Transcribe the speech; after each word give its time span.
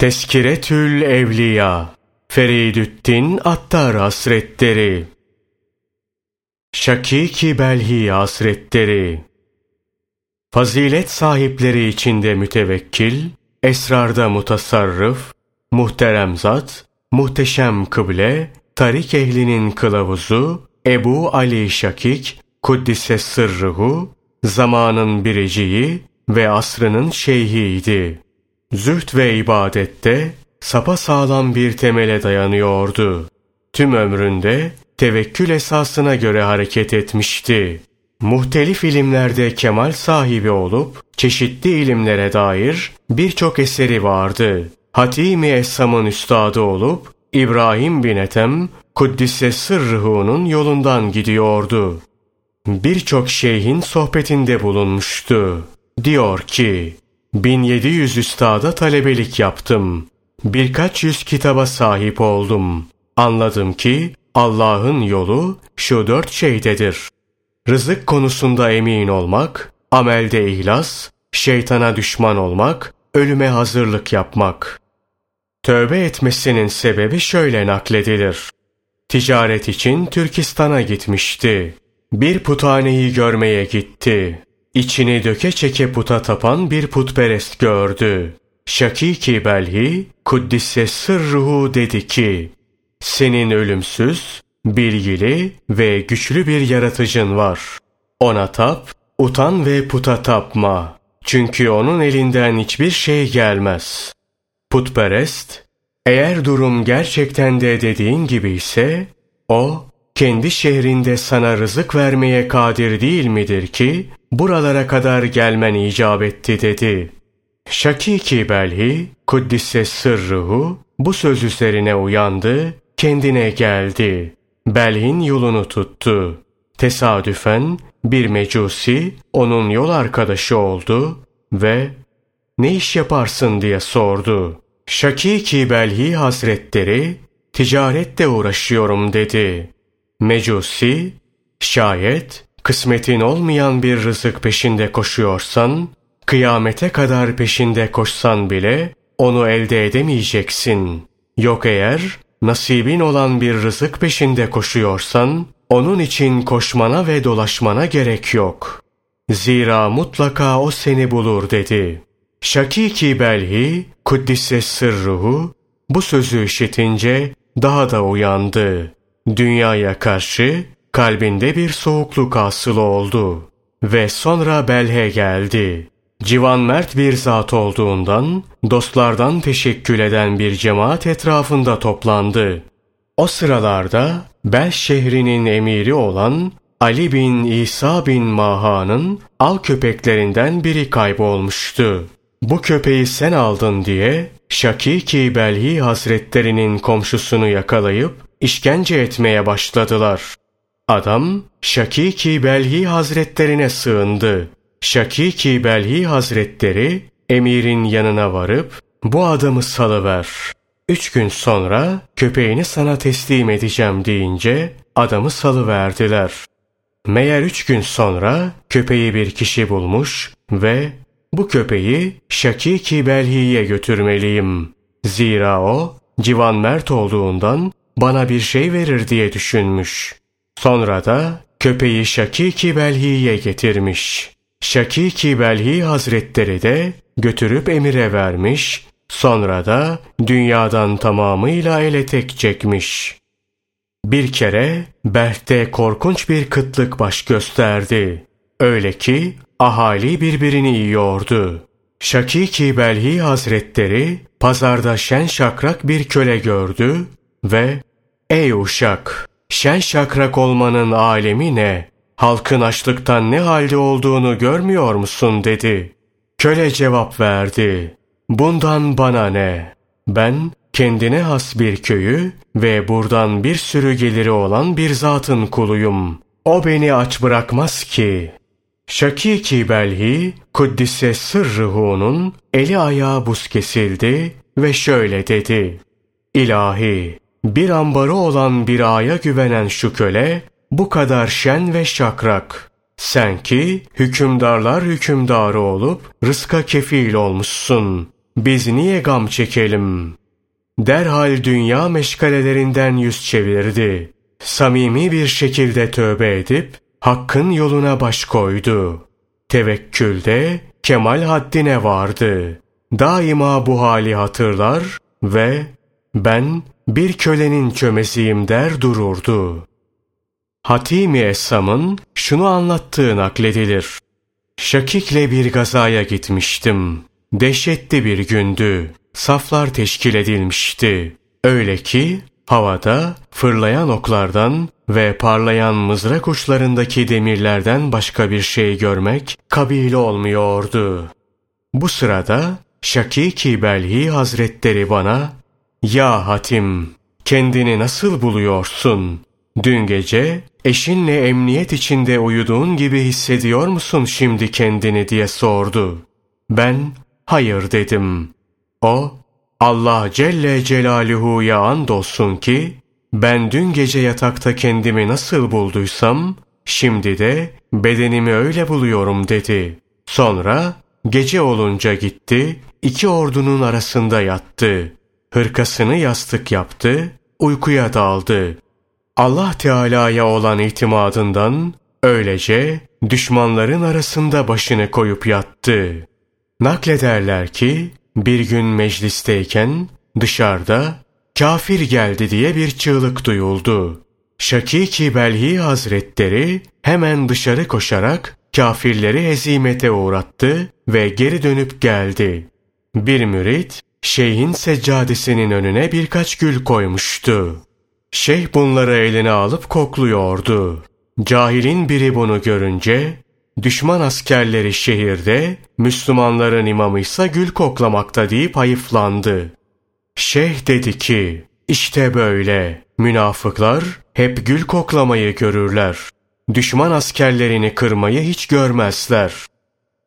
Teskiretül 0.00 1.02
Evliya 1.02 1.94
Feridüddin 2.28 3.40
Attar 3.44 3.96
Hasretleri 3.96 5.04
Şakiki 6.72 7.58
Belhi 7.58 8.10
Hasretleri 8.10 9.24
Fazilet 10.50 11.10
sahipleri 11.10 11.88
içinde 11.88 12.34
mütevekkil, 12.34 13.24
esrarda 13.62 14.28
mutasarrıf, 14.28 15.32
muhterem 15.72 16.36
zat, 16.36 16.84
muhteşem 17.12 17.86
kıble, 17.86 18.50
tarik 18.76 19.14
ehlinin 19.14 19.70
kılavuzu, 19.70 20.68
Ebu 20.86 21.34
Ali 21.36 21.70
Şakik, 21.70 22.40
Kuddise 22.62 23.18
sırrıhu, 23.18 24.14
zamanın 24.44 25.24
biriciyi 25.24 26.02
ve 26.28 26.50
asrının 26.50 27.10
şeyhiydi. 27.10 28.29
Zühd 28.72 29.16
ve 29.16 29.36
ibadette 29.36 30.30
sapa 30.60 30.96
sağlam 30.96 31.54
bir 31.54 31.76
temele 31.76 32.22
dayanıyordu. 32.22 33.28
Tüm 33.72 33.94
ömründe 33.94 34.72
tevekkül 34.96 35.50
esasına 35.50 36.16
göre 36.16 36.42
hareket 36.42 36.94
etmişti. 36.94 37.80
Muhtelif 38.20 38.84
ilimlerde 38.84 39.54
kemal 39.54 39.92
sahibi 39.92 40.50
olup 40.50 41.02
çeşitli 41.16 41.70
ilimlere 41.70 42.32
dair 42.32 42.92
birçok 43.10 43.58
eseri 43.58 44.02
vardı. 44.02 44.68
Hatimi 44.92 45.46
Essam'ın 45.46 46.06
üstadı 46.06 46.60
olup 46.60 47.12
İbrahim 47.32 48.04
bin 48.04 48.16
Ethem 48.16 48.68
Kuddise 48.94 49.52
Sırrıhu'nun 49.52 50.44
yolundan 50.44 51.12
gidiyordu. 51.12 52.00
Birçok 52.66 53.28
şeyhin 53.28 53.80
sohbetinde 53.80 54.62
bulunmuştu. 54.62 55.64
Diyor 56.04 56.38
ki, 56.38 56.96
1700 57.34 58.18
üstada 58.18 58.74
talebelik 58.74 59.38
yaptım. 59.38 60.06
Birkaç 60.44 61.04
yüz 61.04 61.24
kitaba 61.24 61.66
sahip 61.66 62.20
oldum. 62.20 62.86
Anladım 63.16 63.72
ki 63.72 64.14
Allah'ın 64.34 65.00
yolu 65.00 65.58
şu 65.76 66.06
dört 66.06 66.30
şeydedir. 66.30 67.08
Rızık 67.68 68.06
konusunda 68.06 68.72
emin 68.72 69.08
olmak, 69.08 69.72
amelde 69.90 70.52
ihlas, 70.52 71.10
şeytana 71.32 71.96
düşman 71.96 72.36
olmak, 72.36 72.94
ölüme 73.14 73.48
hazırlık 73.48 74.12
yapmak. 74.12 74.80
Tövbe 75.62 76.00
etmesinin 76.00 76.66
sebebi 76.66 77.20
şöyle 77.20 77.66
nakledilir. 77.66 78.50
Ticaret 79.08 79.68
için 79.68 80.06
Türkistan'a 80.06 80.82
gitmişti. 80.82 81.74
Bir 82.12 82.38
puthaneyi 82.38 83.14
görmeye 83.14 83.64
gitti. 83.64 84.44
İçini 84.74 85.24
döke 85.24 85.52
çeke 85.52 85.92
puta 85.92 86.22
tapan 86.22 86.70
bir 86.70 86.86
putperest 86.86 87.58
gördü. 87.58 88.36
Şakiki 88.66 89.44
Belhi, 89.44 90.06
Kuddise 90.24 90.86
sırruhu 90.86 91.74
dedi 91.74 92.06
ki, 92.06 92.50
senin 93.00 93.50
ölümsüz, 93.50 94.42
bilgili 94.64 95.52
ve 95.70 96.00
güçlü 96.00 96.46
bir 96.46 96.68
yaratıcın 96.68 97.36
var. 97.36 97.60
Ona 98.20 98.52
tap, 98.52 98.92
utan 99.18 99.66
ve 99.66 99.88
puta 99.88 100.22
tapma. 100.22 100.98
Çünkü 101.24 101.68
onun 101.70 102.00
elinden 102.00 102.58
hiçbir 102.58 102.90
şey 102.90 103.32
gelmez. 103.32 104.12
Putperest, 104.70 105.64
eğer 106.06 106.44
durum 106.44 106.84
gerçekten 106.84 107.60
de 107.60 107.80
dediğin 107.80 108.26
gibi 108.26 108.50
ise, 108.50 109.06
o, 109.48 109.84
kendi 110.14 110.50
şehrinde 110.50 111.16
sana 111.16 111.56
rızık 111.56 111.94
vermeye 111.94 112.48
kadir 112.48 113.00
değil 113.00 113.26
midir 113.26 113.66
ki, 113.66 114.06
buralara 114.32 114.86
kadar 114.86 115.22
gelmen 115.22 115.74
icap 115.74 116.22
etti 116.22 116.60
dedi. 116.60 117.12
Şakiki 117.70 118.48
Belhi, 118.48 119.06
Kuddise 119.26 119.84
sırruhu, 119.84 120.78
bu 120.98 121.12
söz 121.12 121.42
üzerine 121.44 121.94
uyandı, 121.94 122.74
kendine 122.96 123.50
geldi. 123.50 124.34
Belhin 124.66 125.20
yolunu 125.20 125.68
tuttu. 125.68 126.40
Tesadüfen 126.78 127.78
bir 128.04 128.26
mecusi 128.26 129.14
onun 129.32 129.70
yol 129.70 129.88
arkadaşı 129.88 130.58
oldu 130.58 131.18
ve 131.52 131.90
ne 132.58 132.74
iş 132.74 132.96
yaparsın 132.96 133.60
diye 133.60 133.80
sordu. 133.80 134.60
Şakiki 134.86 135.70
Belhi 135.70 136.16
Hazretleri 136.16 137.16
ticarette 137.52 138.28
uğraşıyorum 138.28 139.12
dedi. 139.12 139.70
Mecusi 140.20 141.12
şayet 141.60 142.44
kısmetin 142.62 143.20
olmayan 143.20 143.82
bir 143.82 144.04
rızık 144.04 144.42
peşinde 144.42 144.92
koşuyorsan 144.92 145.88
kıyamete 146.26 146.88
kadar 146.88 147.36
peşinde 147.36 147.92
koşsan 147.92 148.50
bile 148.50 148.94
onu 149.18 149.48
elde 149.48 149.86
edemeyeceksin. 149.86 151.02
Yok 151.36 151.66
eğer 151.66 152.18
nasibin 152.42 153.00
olan 153.00 153.40
bir 153.40 153.54
rızık 153.54 154.00
peşinde 154.00 154.50
koşuyorsan, 154.50 155.46
onun 155.68 155.98
için 155.98 156.42
koşmana 156.42 157.06
ve 157.06 157.24
dolaşmana 157.24 157.86
gerek 157.86 158.34
yok. 158.34 158.82
Zira 159.30 159.90
mutlaka 159.90 160.60
o 160.60 160.70
seni 160.70 161.10
bulur 161.10 161.50
dedi. 161.50 162.02
Şakiki 162.40 163.20
Belhi, 163.20 163.86
Kuddise 164.04 164.60
sırruhu, 164.60 165.54
bu 165.88 166.02
sözü 166.02 166.44
işitince 166.44 167.34
daha 167.62 167.90
da 167.90 168.02
uyandı. 168.02 168.94
Dünyaya 169.36 169.98
karşı 169.98 170.64
kalbinde 170.92 171.56
bir 171.56 171.68
soğukluk 171.68 172.36
asıl 172.36 172.76
oldu. 172.76 173.50
Ve 173.82 174.08
sonra 174.08 174.68
Belhe 174.68 175.08
geldi. 175.08 175.88
Civan 176.22 176.60
mert 176.60 176.96
bir 176.96 177.12
zat 177.12 177.52
olduğundan 177.52 178.44
dostlardan 178.70 179.40
teşekkül 179.40 179.98
eden 179.98 180.38
bir 180.38 180.54
cemaat 180.56 181.06
etrafında 181.06 181.78
toplandı. 181.78 182.62
O 183.16 183.26
sıralarda 183.26 184.22
Bel 184.44 184.70
şehrinin 184.70 185.46
emiri 185.46 185.94
olan 185.94 186.52
Ali 186.80 187.12
bin 187.12 187.44
İsa 187.44 188.06
bin 188.06 188.22
Maha'nın 188.22 189.20
al 189.38 189.58
köpeklerinden 189.58 190.64
biri 190.64 190.90
kaybolmuştu. 190.90 192.06
Bu 192.42 192.60
köpeği 192.60 193.06
sen 193.06 193.32
aldın 193.32 193.84
diye 193.84 194.30
Şakiki 194.48 195.34
Belhi 195.34 195.80
Hazretlerinin 195.80 196.78
komşusunu 196.78 197.48
yakalayıp 197.48 198.12
işkence 198.40 198.96
etmeye 198.96 199.46
başladılar. 199.46 200.34
Adam 200.90 201.42
Şakiki 201.60 202.42
Belhi 202.42 202.86
Hazretlerine 202.86 203.70
sığındı. 203.70 204.48
Şakiki 204.80 205.64
Belhi 205.64 206.06
Hazretleri 206.06 207.02
emirin 207.28 207.84
yanına 207.84 208.32
varıp 208.32 208.80
bu 209.04 209.24
adamı 209.24 209.62
salıver. 209.62 210.28
Üç 210.88 211.12
gün 211.12 211.28
sonra 211.28 212.00
köpeğini 212.16 212.64
sana 212.64 212.98
teslim 212.98 213.50
edeceğim 213.50 214.04
deyince 214.04 214.72
adamı 214.94 215.30
salıverdiler. 215.30 216.32
Meğer 217.06 217.42
üç 217.42 217.66
gün 217.66 217.80
sonra 217.80 218.52
köpeği 218.68 219.14
bir 219.14 219.30
kişi 219.30 219.68
bulmuş 219.68 220.34
ve 220.52 220.92
bu 221.32 221.48
köpeği 221.48 222.20
Şakiki 222.28 223.06
Belhi'ye 223.06 223.64
götürmeliyim. 223.64 224.74
Zira 225.04 225.62
o 225.62 225.98
civan 226.20 226.54
mert 226.54 226.90
olduğundan 226.90 227.72
bana 227.96 228.28
bir 228.28 228.40
şey 228.40 228.72
verir 228.72 229.08
diye 229.08 229.32
düşünmüş. 229.32 230.19
Sonra 230.60 231.04
da 231.04 231.40
köpeği 231.60 232.06
Şakiki 232.06 232.76
Belhi'ye 232.76 233.36
getirmiş. 233.36 234.30
Şakiki 234.60 235.40
Belhi 235.40 235.82
Hazretleri 235.82 236.62
de 236.62 236.92
götürüp 237.16 237.68
emire 237.68 238.12
vermiş, 238.12 238.86
sonra 239.08 239.66
da 239.66 239.98
dünyadan 240.26 240.96
tamamıyla 240.96 241.80
ele 241.80 242.06
tek 242.06 242.38
çekmiş. 242.38 243.18
Bir 244.04 244.32
kere 244.32 244.84
Berh'te 245.04 245.70
korkunç 245.70 246.28
bir 246.28 246.50
kıtlık 246.50 246.98
baş 246.98 247.22
gösterdi. 247.22 248.26
Öyle 248.60 248.92
ki 248.92 249.36
ahali 249.58 250.20
birbirini 250.20 250.78
yiyordu. 250.78 251.66
Şakiki 252.00 252.76
Belhi 252.76 253.20
Hazretleri 253.20 254.20
pazarda 254.40 254.96
şen 254.96 255.26
şakrak 255.26 255.88
bir 255.88 256.04
köle 256.04 256.38
gördü 256.38 257.06
ve 257.44 257.82
''Ey 258.30 258.52
uşak, 258.52 259.29
şen 259.50 259.78
şakrak 259.78 260.38
olmanın 260.38 260.92
alemi 260.92 261.54
ne? 261.54 261.90
halkın 262.20 262.60
açlıktan 262.60 263.30
ne 263.30 263.40
halde 263.40 263.76
olduğunu 263.76 264.38
görmüyor 264.38 264.94
musun 264.94 265.44
dedi. 265.44 265.92
Köle 266.38 266.70
cevap 266.70 267.20
verdi. 267.20 267.96
Bundan 268.28 268.98
bana 268.98 269.26
ne? 269.26 269.74
Ben 270.08 270.50
kendine 270.72 271.22
has 271.22 271.58
bir 271.58 271.76
köyü 271.76 272.32
ve 272.56 272.88
buradan 272.88 273.44
bir 273.44 273.54
sürü 273.54 273.92
geliri 273.92 274.30
olan 274.30 274.76
bir 274.76 274.90
zatın 274.90 275.46
kuluyum. 275.46 276.18
O 276.44 276.64
beni 276.64 276.94
aç 276.94 277.22
bırakmaz 277.22 277.84
ki. 277.84 278.32
Şakiki 278.86 279.68
Belhi, 279.68 280.34
Kuddise 280.54 281.14
Sırrıhu'nun 281.14 282.34
eli 282.54 282.78
ayağı 282.78 283.26
buz 283.26 283.48
kesildi 283.48 284.34
ve 284.58 284.72
şöyle 284.72 285.26
dedi. 285.26 285.80
İlahi, 286.34 287.18
bir 287.44 287.70
ambarı 287.70 288.14
olan 288.14 288.66
bir 288.66 288.96
aya 288.96 289.16
güvenen 289.16 289.68
şu 289.68 289.92
köle, 289.92 290.42
bu 290.70 290.88
kadar 290.88 291.26
şen 291.26 291.74
ve 291.74 291.84
şakrak. 291.84 292.70
Sen 292.96 293.42
ki 293.42 293.82
hükümdarlar 293.94 294.82
hükümdarı 294.82 295.60
olup 295.60 296.02
rızka 296.24 296.62
kefil 296.62 297.14
olmuşsun. 297.14 298.08
biz 298.36 298.66
niye 298.66 299.00
gam 299.00 299.26
çekelim? 299.26 300.14
Derhal 300.78 301.44
dünya 301.44 301.88
meşgalelerinden 301.88 302.96
yüz 302.96 303.24
çevirdi. 303.24 304.12
Samimi 304.38 305.12
bir 305.12 305.26
şekilde 305.26 305.90
tövbe 305.90 306.38
edip 306.38 306.78
Hakk'ın 307.00 307.50
yoluna 307.50 308.00
baş 308.00 308.24
koydu. 308.24 309.08
Tevekkülde 309.48 310.60
kemal 310.82 311.22
haddine 311.22 311.84
vardı. 311.84 312.60
Daima 312.98 313.66
bu 313.66 313.80
hali 313.80 314.14
hatırlar 314.14 314.82
ve 315.22 315.66
ben 316.14 316.62
bir 316.96 317.12
kölenin 317.12 317.70
çömesiyim 317.70 318.48
der 318.48 318.80
dururdu. 318.80 319.66
Hatimi 320.62 321.18
Essam'ın 321.18 321.98
şunu 322.14 322.46
anlattığı 322.46 323.16
nakledilir. 323.16 323.98
Şakik'le 324.56 325.30
bir 325.30 325.52
gazaya 325.52 326.02
gitmiştim. 326.02 327.04
Dehşetli 327.32 328.04
bir 328.04 328.28
gündü. 328.28 328.94
Saflar 329.12 329.74
teşkil 329.74 330.14
edilmişti. 330.14 331.16
Öyle 331.44 331.76
ki 331.76 332.20
havada 332.46 333.14
fırlayan 333.30 333.88
oklardan 333.90 334.68
ve 334.88 335.18
parlayan 335.18 335.74
mızrak 335.74 336.28
uçlarındaki 336.28 337.08
demirlerden 337.08 337.92
başka 337.92 338.30
bir 338.30 338.42
şey 338.42 338.78
görmek 338.78 339.38
kabile 339.48 339.96
olmuyordu. 339.96 341.08
Bu 341.74 341.88
sırada 341.88 342.58
Şakiki 342.82 343.62
Belhi 343.62 344.10
Hazretleri 344.10 344.90
bana 344.90 345.39
''Ya 345.82 346.26
Hatim, 346.26 346.90
kendini 347.24 347.78
nasıl 347.78 348.22
buluyorsun? 348.22 349.20
Dün 349.62 349.86
gece 349.86 350.40
eşinle 350.64 351.28
emniyet 351.28 351.72
içinde 351.72 352.18
uyuduğun 352.18 352.76
gibi 352.76 353.00
hissediyor 353.00 353.68
musun 353.68 354.04
şimdi 354.04 354.50
kendini?'' 354.50 355.08
diye 355.08 355.28
sordu. 355.28 355.98
Ben 356.50 356.92
hayır 357.26 357.70
dedim. 357.70 358.28
O 358.80 359.12
Allah 359.60 360.10
Celle 360.12 360.64
Celaluhu'ya 360.64 361.58
andolsun 361.58 362.36
ki 362.36 362.74
ben 363.12 363.50
dün 363.50 363.72
gece 363.72 363.98
yatakta 363.98 364.54
kendimi 364.56 365.08
nasıl 365.08 365.50
bulduysam 365.50 366.36
şimdi 366.64 367.18
de 367.18 367.50
bedenimi 367.72 368.32
öyle 368.32 368.68
buluyorum 368.68 369.28
dedi. 369.28 369.78
Sonra 370.06 370.74
gece 371.08 371.40
olunca 371.40 371.94
gitti 371.94 372.60
iki 372.82 373.08
ordunun 373.08 373.60
arasında 373.62 374.22
yattı. 374.22 374.92
Hırkasını 375.34 375.96
yastık 375.96 376.52
yaptı, 376.52 377.12
uykuya 377.38 377.92
daldı. 377.92 378.58
Allah 379.16 379.52
Teala'ya 379.58 380.26
olan 380.26 380.58
itimadından 380.58 381.74
öylece 382.02 382.80
düşmanların 383.10 383.82
arasında 383.82 384.48
başını 384.48 384.90
koyup 384.90 385.26
yattı. 385.26 386.08
Naklederler 386.60 387.48
ki 387.48 387.90
bir 388.16 388.48
gün 388.48 388.64
meclisteyken 388.64 389.88
dışarıda 390.20 390.94
kafir 391.38 391.80
geldi 391.80 392.30
diye 392.30 392.56
bir 392.56 392.70
çığlık 392.70 393.24
duyuldu. 393.24 394.00
Şakiki 394.38 395.14
Belhi 395.14 395.58
Hazretleri 395.58 396.62
hemen 396.82 397.28
dışarı 397.28 397.68
koşarak 397.68 398.36
kafirleri 398.56 399.28
hezimete 399.28 399.90
uğrattı 399.90 400.72
ve 400.88 401.08
geri 401.08 401.42
dönüp 401.42 401.80
geldi. 401.80 402.48
Bir 402.94 403.24
mürit 403.24 403.82
şeyhin 404.02 404.52
seccadesinin 404.52 405.50
önüne 405.50 405.92
birkaç 405.92 406.38
gül 406.38 406.64
koymuştu. 406.64 407.56
Şeyh 408.10 408.54
bunları 408.54 408.96
eline 408.96 409.30
alıp 409.30 409.68
kokluyordu. 409.68 410.84
Cahilin 411.22 411.88
biri 411.88 412.14
bunu 412.14 412.42
görünce 412.42 413.16
düşman 413.62 414.00
askerleri 414.00 414.72
şehirde, 414.72 415.56
Müslümanların 415.78 416.66
imamıysa 416.66 417.26
gül 417.26 417.50
koklamakta 417.50 418.30
deyip 418.30 418.56
hayıflandı. 418.56 419.52
Şeyh 420.14 420.66
dedi 420.66 420.98
ki, 420.98 421.44
işte 421.68 422.14
böyle, 422.14 422.84
münafıklar 422.98 423.84
hep 424.14 424.46
gül 424.46 424.62
koklamayı 424.62 425.34
görürler. 425.34 425.98
Düşman 426.54 426.90
askerlerini 426.90 427.74
kırmayı 427.74 428.20
hiç 428.20 428.46
görmezler. 428.46 429.32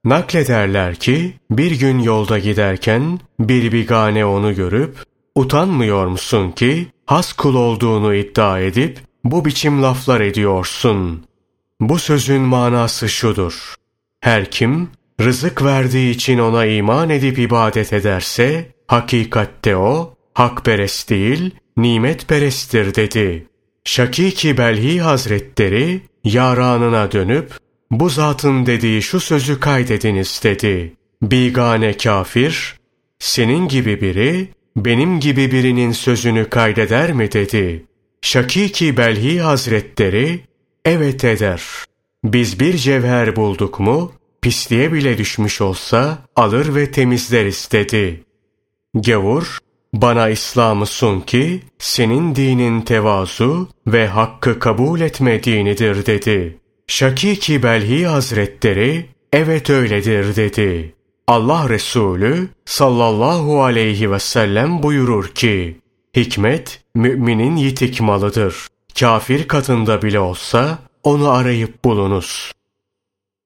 Naklederler 0.05 0.95
ki, 0.95 1.33
bir 1.51 1.79
gün 1.79 1.99
yolda 1.99 2.39
giderken 2.39 3.19
bir 3.39 3.71
bigane 3.71 4.25
onu 4.25 4.55
görüp, 4.55 4.97
utanmıyor 5.35 6.07
musun 6.07 6.51
ki, 6.51 6.87
has 7.05 7.33
kul 7.33 7.55
olduğunu 7.55 8.15
iddia 8.15 8.59
edip, 8.59 8.99
bu 9.23 9.45
biçim 9.45 9.83
laflar 9.83 10.21
ediyorsun. 10.21 11.25
Bu 11.79 11.99
sözün 11.99 12.41
manası 12.41 13.09
şudur. 13.09 13.75
Her 14.21 14.51
kim 14.51 14.89
rızık 15.21 15.63
verdiği 15.63 16.11
için 16.11 16.39
ona 16.39 16.65
iman 16.65 17.09
edip 17.09 17.39
ibadet 17.39 17.93
ederse, 17.93 18.71
hakikatte 18.87 19.75
o, 19.75 20.13
hakperest 20.33 21.09
değil, 21.09 21.51
nimetperesttir 21.77 22.95
dedi. 22.95 23.47
Şakiki 23.85 24.57
Belhi 24.57 25.01
Hazretleri, 25.01 26.01
yaranına 26.23 27.11
dönüp, 27.11 27.51
bu 27.99 28.09
zatın 28.09 28.65
dediği 28.65 29.01
şu 29.01 29.19
sözü 29.19 29.59
kaydediniz 29.59 30.41
dedi. 30.43 30.93
Bigane 31.21 31.97
kafir, 31.97 32.75
senin 33.19 33.67
gibi 33.67 34.01
biri, 34.01 34.47
benim 34.75 35.19
gibi 35.19 35.51
birinin 35.51 35.91
sözünü 35.91 36.49
kaydeder 36.49 37.13
mi 37.13 37.31
dedi. 37.31 37.85
Şakiki 38.21 38.97
Belhi 38.97 39.41
Hazretleri, 39.41 40.39
evet 40.85 41.23
eder. 41.23 41.61
Biz 42.23 42.59
bir 42.59 42.77
cevher 42.77 43.35
bulduk 43.35 43.79
mu, 43.79 44.11
pisliğe 44.41 44.93
bile 44.93 45.17
düşmüş 45.17 45.61
olsa 45.61 46.17
alır 46.35 46.75
ve 46.75 46.91
temizler 46.91 47.45
istedi. 47.45 48.23
Gavur, 48.95 49.57
bana 49.93 50.29
İslam'ı 50.29 50.85
sun 50.85 51.19
ki 51.19 51.61
senin 51.79 52.35
dinin 52.35 52.81
tevazu 52.81 53.69
ve 53.87 54.07
hakkı 54.07 54.59
kabul 54.59 55.01
etme 55.01 55.43
dinidir 55.43 56.05
dedi. 56.05 56.62
Şakiki 56.87 57.63
Belhi 57.63 58.05
Hazretleri 58.05 59.05
evet 59.33 59.69
öyledir 59.69 60.35
dedi. 60.35 60.95
Allah 61.27 61.69
Resulü 61.69 62.47
sallallahu 62.65 63.63
aleyhi 63.63 64.11
ve 64.11 64.19
sellem 64.19 64.83
buyurur 64.83 65.27
ki 65.27 65.77
hikmet 66.15 66.81
müminin 66.95 67.55
yitik 67.55 68.01
malıdır. 68.01 68.67
Kafir 68.99 69.47
katında 69.47 70.01
bile 70.01 70.19
olsa 70.19 70.79
onu 71.03 71.29
arayıp 71.29 71.85
bulunuz. 71.85 72.51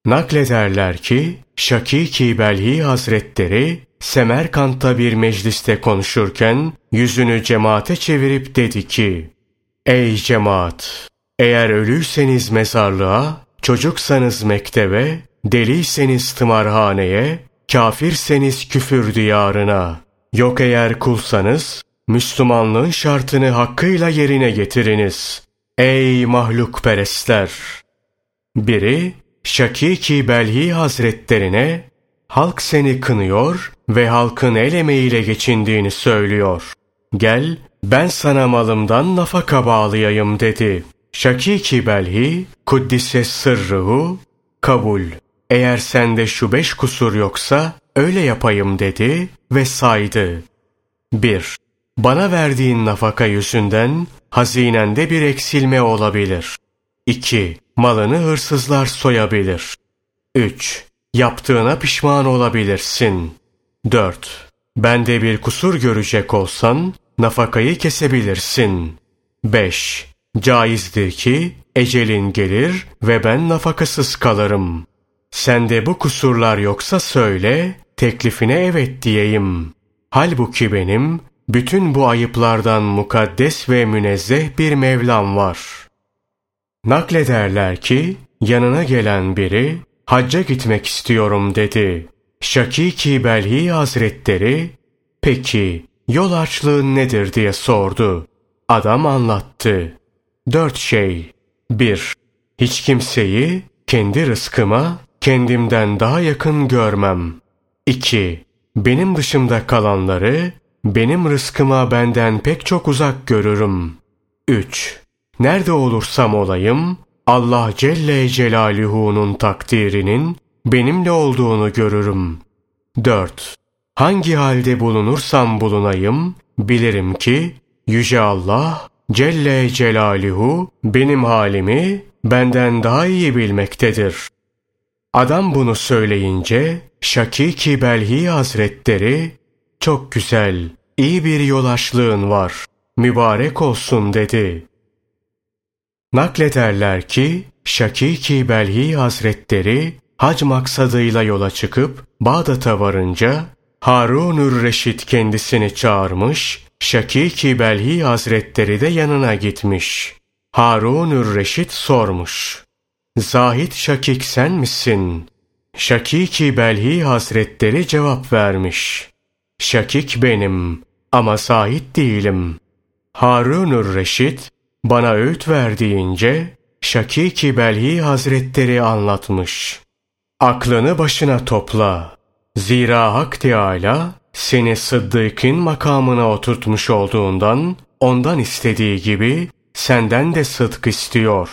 Naklederler 0.05 0.97
ki 0.97 1.37
Şakiki 1.55 2.37
Belhi 2.37 2.81
Hazretleri 2.83 3.79
Semerkant'ta 3.99 4.97
bir 4.97 5.13
mecliste 5.13 5.81
konuşurken 5.81 6.73
yüzünü 6.91 7.43
cemaate 7.43 7.95
çevirip 7.95 8.55
dedi 8.55 8.87
ki 8.87 9.29
Ey 9.85 10.15
cemaat! 10.15 11.07
Eğer 11.39 11.69
ölüyseniz 11.69 12.49
mezarlığa, 12.49 13.41
çocuksanız 13.61 14.43
mektebe, 14.43 15.19
deliyseniz 15.45 16.33
tımarhaneye, 16.33 17.39
kafirseniz 17.71 18.69
küfür 18.69 19.15
diyarına. 19.15 19.99
Yok 20.33 20.61
eğer 20.61 20.99
kulsanız, 20.99 21.83
Müslümanlığın 22.07 22.89
şartını 22.89 23.49
hakkıyla 23.49 24.09
yerine 24.09 24.51
getiriniz. 24.51 25.43
Ey 25.77 26.25
mahluk 26.25 26.83
perestler! 26.83 27.51
Biri, 28.55 29.13
Şakiki 29.43 30.27
Belhi 30.27 30.73
Hazretlerine, 30.73 31.89
halk 32.27 32.61
seni 32.61 32.99
kınıyor 32.99 33.71
ve 33.89 34.09
halkın 34.09 34.55
el 34.55 34.73
emeğiyle 34.73 35.21
geçindiğini 35.21 35.91
söylüyor. 35.91 36.73
Gel, 37.17 37.57
ben 37.83 38.07
sana 38.07 38.47
malımdan 38.47 39.15
nafaka 39.15 39.65
bağlayayım 39.65 40.39
dedi. 40.39 40.83
Şakiki 41.11 41.85
Belhi, 41.85 42.45
Kuddise 42.65 43.23
sırrıhu, 43.23 44.19
kabul. 44.61 45.01
Eğer 45.49 45.77
sende 45.77 46.27
şu 46.27 46.51
beş 46.51 46.73
kusur 46.73 47.15
yoksa 47.15 47.73
öyle 47.95 48.19
yapayım 48.19 48.79
dedi 48.79 49.29
ve 49.51 49.65
saydı. 49.65 50.43
1. 51.13 51.57
Bana 51.97 52.31
verdiğin 52.31 52.85
nafaka 52.85 53.25
yüzünden 53.25 54.07
hazinende 54.29 55.09
bir 55.09 55.21
eksilme 55.21 55.81
olabilir. 55.81 56.57
2. 57.05 57.57
Malını 57.75 58.17
hırsızlar 58.17 58.85
soyabilir. 58.85 59.75
3. 60.35 60.85
Yaptığına 61.13 61.79
pişman 61.79 62.25
olabilirsin. 62.25 63.33
4. 63.91 64.49
Bende 64.77 65.21
bir 65.21 65.41
kusur 65.41 65.75
görecek 65.75 66.33
olsan 66.33 66.93
nafakayı 67.17 67.77
kesebilirsin. 67.77 68.97
5. 69.43 70.07
Caizdir 70.39 71.11
ki 71.11 71.55
ecelin 71.75 72.33
gelir 72.33 72.87
ve 73.03 73.23
ben 73.23 73.49
nafakasız 73.49 74.15
kalırım. 74.15 74.87
Sende 75.31 75.85
bu 75.85 75.97
kusurlar 75.97 76.57
yoksa 76.57 76.99
söyle, 76.99 77.75
teklifine 77.97 78.65
evet 78.65 79.01
diyeyim. 79.01 79.73
Halbuki 80.09 80.71
benim 80.71 81.19
bütün 81.49 81.95
bu 81.95 82.07
ayıplardan 82.07 82.83
mukaddes 82.83 83.69
ve 83.69 83.85
münezzeh 83.85 84.57
bir 84.57 84.73
Mevlam 84.73 85.37
var. 85.37 85.87
Naklederler 86.85 87.81
ki 87.81 88.17
yanına 88.41 88.83
gelen 88.83 89.37
biri 89.37 89.77
hacca 90.05 90.41
gitmek 90.41 90.85
istiyorum 90.85 91.55
dedi. 91.55 92.07
Şakiki 92.41 93.23
Belhi 93.23 93.71
Hazretleri, 93.71 94.69
peki 95.21 95.85
yol 96.07 96.31
açlığı 96.31 96.95
nedir 96.95 97.33
diye 97.33 97.53
sordu. 97.53 98.27
Adam 98.67 99.05
anlattı. 99.05 99.96
Dört 100.51 100.75
şey. 100.75 101.31
Bir, 101.71 102.13
hiç 102.57 102.81
kimseyi 102.81 103.63
kendi 103.87 104.27
rızkıma 104.27 104.97
kendimden 105.21 105.99
daha 105.99 106.19
yakın 106.19 106.67
görmem. 106.67 107.33
İki, 107.85 108.45
benim 108.75 109.15
dışımda 109.15 109.67
kalanları 109.67 110.53
benim 110.85 111.29
rızkıma 111.29 111.91
benden 111.91 112.39
pek 112.39 112.65
çok 112.65 112.87
uzak 112.87 113.27
görürüm. 113.27 113.93
Üç, 114.47 114.99
nerede 115.39 115.71
olursam 115.71 116.35
olayım 116.35 116.97
Allah 117.25 117.71
Celle 117.77 118.29
Celaluhu'nun 118.29 119.33
takdirinin 119.33 120.37
benimle 120.65 121.11
olduğunu 121.11 121.73
görürüm. 121.73 122.39
4. 123.05 123.55
Hangi 123.95 124.35
halde 124.35 124.79
bulunursam 124.79 125.61
bulunayım, 125.61 126.35
bilirim 126.59 127.13
ki 127.13 127.55
Yüce 127.87 128.19
Allah 128.19 128.89
Celle 129.11 129.69
Celaluhu 129.69 130.71
benim 130.83 131.23
halimi 131.23 132.03
benden 132.23 132.83
daha 132.83 133.05
iyi 133.05 133.35
bilmektedir. 133.35 134.29
Adam 135.13 135.55
bunu 135.55 135.75
söyleyince 135.75 136.81
Şakiki 137.01 137.81
Belhi 137.81 138.29
Hazretleri 138.29 139.31
çok 139.79 140.11
güzel, 140.11 140.69
iyi 140.97 141.25
bir 141.25 141.39
yolaşlığın 141.39 142.29
var, 142.29 142.65
mübarek 142.97 143.61
olsun 143.61 144.13
dedi. 144.13 144.65
Naklederler 146.13 147.07
ki 147.07 147.43
Şakiki 147.65 148.49
Belhi 148.49 148.95
Hazretleri 148.95 149.93
hac 150.17 150.43
maksadıyla 150.43 151.23
yola 151.23 151.49
çıkıp 151.49 152.05
Bağdat'a 152.21 152.79
varınca 152.79 153.45
Harunür 153.79 154.63
Reşit 154.63 155.05
kendisini 155.05 155.75
çağırmış, 155.75 156.66
Şakiki 156.79 157.59
Belhi 157.59 158.03
Hazretleri 158.03 158.81
de 158.81 158.87
yanına 158.87 159.35
gitmiş. 159.35 160.15
Harunür 160.51 161.35
Reşit 161.35 161.71
sormuş. 161.71 162.63
Zahid 163.17 163.71
Şakik 163.71 164.23
sen 164.23 164.51
misin? 164.51 165.29
Şakiki 165.77 166.57
Belhi 166.57 167.03
Hazretleri 167.03 167.87
cevap 167.87 168.33
vermiş. 168.33 169.09
Şakik 169.59 170.21
benim 170.21 170.83
ama 171.11 171.37
Zahid 171.37 171.95
değilim. 171.95 172.59
Harunür 173.13 173.95
Reşit 173.95 174.51
bana 174.83 175.11
öğüt 175.11 175.47
verdiğince 175.47 176.57
Şakiki 176.81 177.57
Belhi 177.57 178.01
Hazretleri 178.01 178.81
anlatmış. 178.81 179.79
Aklını 180.39 180.97
başına 180.97 181.45
topla. 181.45 182.17
Zira 182.55 183.13
Hak 183.13 183.39
Teâlâ 183.39 184.13
seni 184.37 184.75
Sıddık'ın 184.75 185.55
makamına 185.55 186.29
oturtmuş 186.29 186.89
olduğundan 186.89 187.75
ondan 187.99 188.39
istediği 188.39 189.01
gibi 189.01 189.49
senden 189.73 190.35
de 190.35 190.43
sıdk 190.43 190.87
istiyor. 190.87 191.49